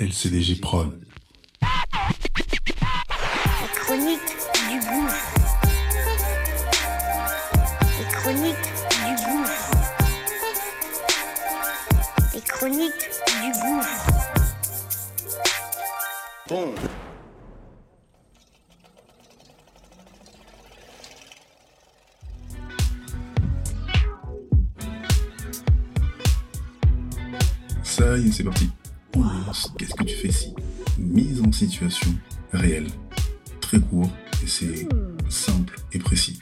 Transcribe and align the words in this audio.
LCDG 0.00 0.60
Prod. 0.62 0.98
La 1.60 1.68
chronique 3.74 4.18
du 4.70 4.78
gouffre. 4.80 5.34
Les 7.98 8.06
chroniques 8.10 8.56
du 9.04 9.12
gouffre. 9.26 9.70
Les 12.32 12.40
chroniques 12.40 13.10
du 13.42 13.50
gouffre. 13.60 14.08
Bon. 16.48 16.74
Ça 27.82 28.16
y 28.16 28.28
est, 28.28 28.32
c'est 28.32 28.44
parti. 28.44 28.70
Qu'est-ce 29.78 29.94
que 29.94 30.04
tu 30.04 30.14
fais 30.14 30.32
si 30.32 30.54
Mise 30.98 31.40
en 31.42 31.52
situation 31.52 32.10
réelle. 32.52 32.88
Très 33.60 33.80
court 33.80 34.10
et 34.42 34.46
c'est 34.46 34.88
simple 35.28 35.76
et 35.92 35.98
précis. 35.98 36.38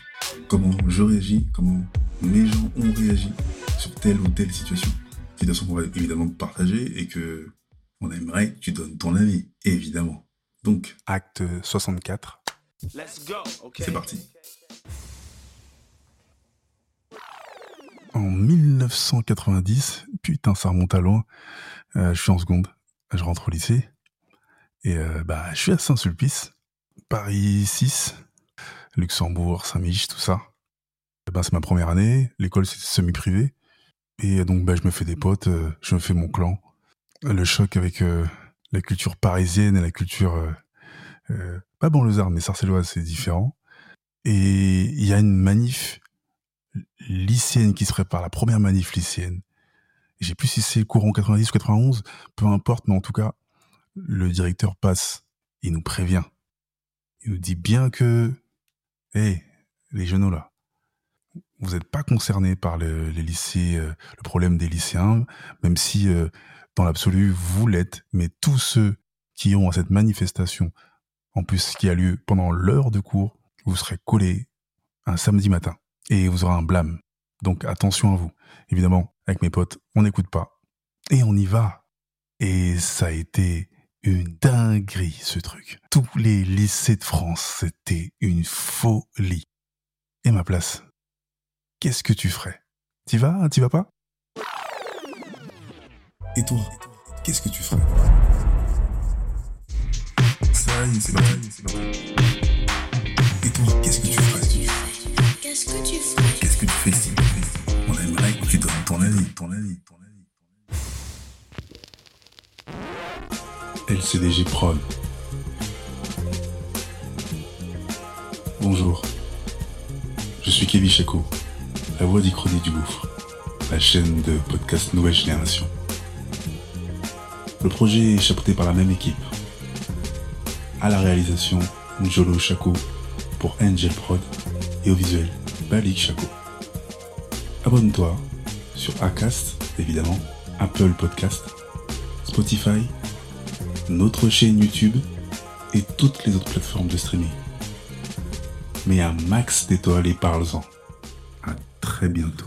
Comment 0.48 0.70
je 0.86 1.02
réagis, 1.02 1.46
comment 1.52 1.82
mes 2.22 2.46
gens 2.46 2.70
ont 2.76 2.92
réagi 2.92 3.30
sur 3.78 3.94
telle 3.94 4.20
ou 4.20 4.28
telle 4.28 4.52
situation. 4.52 4.90
Situation 5.36 5.66
qu'on 5.66 5.74
va 5.74 5.84
évidemment 5.84 6.28
partager 6.28 7.00
et 7.00 7.06
que 7.06 7.52
on 8.00 8.10
aimerait 8.10 8.54
que 8.54 8.60
tu 8.60 8.72
donnes 8.72 8.96
ton 8.96 9.14
avis, 9.14 9.48
évidemment. 9.64 10.26
Donc, 10.62 10.96
Acte 11.06 11.42
64. 11.62 12.40
Let's 12.94 13.24
go. 13.26 13.34
Okay. 13.64 13.84
c'est 13.84 13.92
parti. 13.92 14.18
En 18.18 18.30
1990, 18.30 20.06
putain, 20.22 20.54
ça 20.56 20.70
remonte 20.70 20.92
à 20.94 21.00
loin. 21.00 21.24
euh, 21.96 22.12
je 22.14 22.20
suis 22.20 22.32
en 22.32 22.38
seconde, 22.38 22.66
je 23.14 23.22
rentre 23.22 23.46
au 23.46 23.50
lycée. 23.50 23.88
Et 24.82 24.96
euh, 24.96 25.22
bah, 25.24 25.46
je 25.54 25.58
suis 25.58 25.72
à 25.72 25.78
Saint-Sulpice, 25.78 26.52
Paris 27.08 27.64
6, 27.64 28.16
Luxembourg, 28.96 29.66
Saint-Mich, 29.66 30.08
tout 30.08 30.18
ça. 30.18 30.40
Ben, 31.32 31.42
c'est 31.42 31.52
ma 31.52 31.60
première 31.60 31.88
année, 31.88 32.32
l'école 32.38 32.66
c'est 32.66 32.78
semi-privé. 32.80 33.54
Et 34.20 34.44
donc 34.44 34.64
bah, 34.64 34.74
je 34.74 34.82
me 34.82 34.90
fais 34.90 35.04
des 35.04 35.16
potes, 35.16 35.46
euh, 35.46 35.70
je 35.80 35.94
me 35.94 36.00
fais 36.00 36.14
mon 36.14 36.28
clan. 36.28 36.60
Le 37.22 37.44
choc 37.44 37.76
avec 37.76 38.02
la 38.72 38.80
culture 38.80 39.16
parisienne 39.16 39.76
et 39.76 39.80
la 39.80 39.90
culture... 39.90 40.34
Euh, 40.34 40.50
euh, 41.30 41.60
pas 41.78 41.90
banlieusarde, 41.90 42.32
mais 42.32 42.40
sarcelloise, 42.40 42.88
c'est 42.88 43.02
différent. 43.02 43.56
Et 44.24 44.82
il 44.82 45.04
y 45.04 45.12
a 45.12 45.18
une 45.18 45.34
manif 45.34 46.00
lycéenne 47.08 47.74
qui 47.74 47.84
se 47.84 47.92
prépare, 47.92 48.22
la 48.22 48.30
première 48.30 48.60
manif 48.60 48.94
lycéenne. 48.94 49.42
J'ai 50.20 50.34
plus 50.34 50.48
si 50.48 50.62
c'est 50.62 50.84
courant 50.84 51.12
90 51.12 51.48
ou 51.48 51.52
91, 51.52 52.02
peu 52.34 52.46
importe, 52.46 52.88
mais 52.88 52.96
en 52.96 53.00
tout 53.00 53.12
cas, 53.12 53.34
le 53.94 54.30
directeur 54.30 54.76
passe, 54.76 55.24
il 55.62 55.72
nous 55.72 55.82
prévient. 55.82 56.22
Il 57.22 57.32
nous 57.32 57.38
dit 57.38 57.54
bien 57.54 57.90
que, 57.90 58.32
hé, 59.14 59.42
les 59.92 60.06
jeunes 60.06 60.30
là, 60.30 60.52
vous 61.60 61.72
n'êtes 61.72 61.84
pas 61.84 62.02
concernés 62.02 62.56
par 62.56 62.78
le, 62.78 63.10
les 63.10 63.22
lycées, 63.22 63.76
euh, 63.76 63.92
le 64.16 64.22
problème 64.22 64.58
des 64.58 64.68
lycéens, 64.68 65.24
même 65.62 65.76
si 65.76 66.08
euh, 66.08 66.28
dans 66.76 66.84
l'absolu 66.84 67.30
vous 67.30 67.66
l'êtes, 67.66 68.04
mais 68.12 68.28
tous 68.40 68.58
ceux 68.58 68.96
qui 69.34 69.54
ont 69.56 69.68
à 69.68 69.72
cette 69.72 69.90
manifestation, 69.90 70.72
en 71.34 71.44
plus 71.44 71.74
qui 71.76 71.88
a 71.88 71.94
lieu 71.94 72.18
pendant 72.26 72.50
l'heure 72.50 72.90
de 72.90 73.00
cours, 73.00 73.38
vous 73.64 73.76
serez 73.76 73.98
collés 74.04 74.48
un 75.06 75.16
samedi 75.16 75.48
matin 75.48 75.76
et 76.10 76.28
vous 76.28 76.44
aurez 76.44 76.54
un 76.54 76.62
blâme. 76.62 77.00
Donc 77.42 77.64
attention 77.64 78.14
à 78.14 78.16
vous. 78.16 78.30
Évidemment, 78.68 79.14
avec 79.26 79.42
mes 79.42 79.50
potes, 79.50 79.78
on 79.94 80.02
n'écoute 80.02 80.28
pas. 80.28 80.60
Et 81.10 81.22
on 81.22 81.34
y 81.34 81.46
va. 81.46 81.84
Et 82.40 82.78
ça 82.78 83.06
a 83.06 83.10
été 83.10 83.68
une 84.02 84.36
dinguerie, 84.40 85.18
ce 85.22 85.38
truc. 85.38 85.80
Tous 85.90 86.06
les 86.16 86.44
lycées 86.44 86.96
de 86.96 87.04
France, 87.04 87.58
c'était 87.60 88.12
une 88.20 88.44
folie. 88.44 89.48
Et 90.24 90.30
ma 90.30 90.44
place, 90.44 90.82
qu'est-ce 91.80 92.02
que 92.02 92.12
tu 92.12 92.28
ferais? 92.28 92.60
T'y 93.06 93.16
vas? 93.16 93.48
T'y 93.48 93.60
vas 93.60 93.68
pas? 93.68 93.90
Et 96.36 96.44
toi, 96.44 96.60
qu'est-ce 97.24 97.42
que 97.42 97.48
tu 97.48 97.62
ferais? 97.62 97.82
Et 103.44 103.50
toi, 103.50 103.66
qu'est-ce 103.82 104.00
que 104.00 104.06
tu 104.06 104.12
ferais? 104.12 104.27
Qu'est-ce 105.58 105.74
que 105.74 105.88
tu 105.88 105.96
ferais 105.96 106.34
Qu'est-ce 106.38 106.56
que 106.56 106.66
tu 106.66 106.70
fais 106.70 106.92
si 106.92 107.10
On 107.88 107.94
aimerait 107.94 108.32
que 108.32 108.46
tu 108.46 108.58
donnes 108.58 108.70
ton 108.86 109.02
avis, 109.02 109.24
ton 109.34 109.50
avis, 109.50 109.76
ton 109.88 109.96
avis. 113.88 113.98
LCDG 113.98 114.44
Prod. 114.44 114.78
Bonjour. 118.60 119.02
Je 120.44 120.50
suis 120.52 120.64
Kevin 120.64 120.88
Chaco, 120.88 121.24
la 121.98 122.06
voix 122.06 122.20
d'Ichronie 122.20 122.60
du 122.60 122.70
Gouffre, 122.70 123.08
la 123.72 123.80
chaîne 123.80 124.22
de 124.22 124.38
podcast 124.48 124.94
Nouvelle 124.94 125.12
Génération. 125.12 125.66
Le 127.64 127.68
projet 127.68 128.14
est 128.14 128.18
chapeauté 128.18 128.54
par 128.54 128.66
la 128.66 128.74
même 128.74 128.92
équipe. 128.92 129.16
À 130.80 130.88
la 130.88 131.00
réalisation, 131.00 131.58
Njolo 132.00 132.38
Chaco 132.38 132.72
pour 133.40 133.56
Angel 133.60 133.92
Prod 133.92 134.20
visuel, 134.94 135.28
Balik 135.70 135.98
Chaco. 135.98 136.26
Abonne-toi 137.64 138.16
sur 138.74 138.94
Acast, 139.02 139.62
évidemment, 139.78 140.18
Apple 140.58 140.92
Podcast, 140.98 141.42
Spotify, 142.24 142.80
notre 143.88 144.28
chaîne 144.28 144.60
YouTube 144.60 144.96
et 145.74 145.82
toutes 145.82 146.24
les 146.24 146.36
autres 146.36 146.50
plateformes 146.50 146.88
de 146.88 146.96
streaming. 146.96 147.28
Mets 148.86 149.00
un 149.00 149.16
max 149.26 149.66
d'étoiles 149.66 150.06
et 150.06 150.14
parle-en. 150.14 150.62
À 151.42 151.54
très 151.80 152.08
bientôt. 152.08 152.46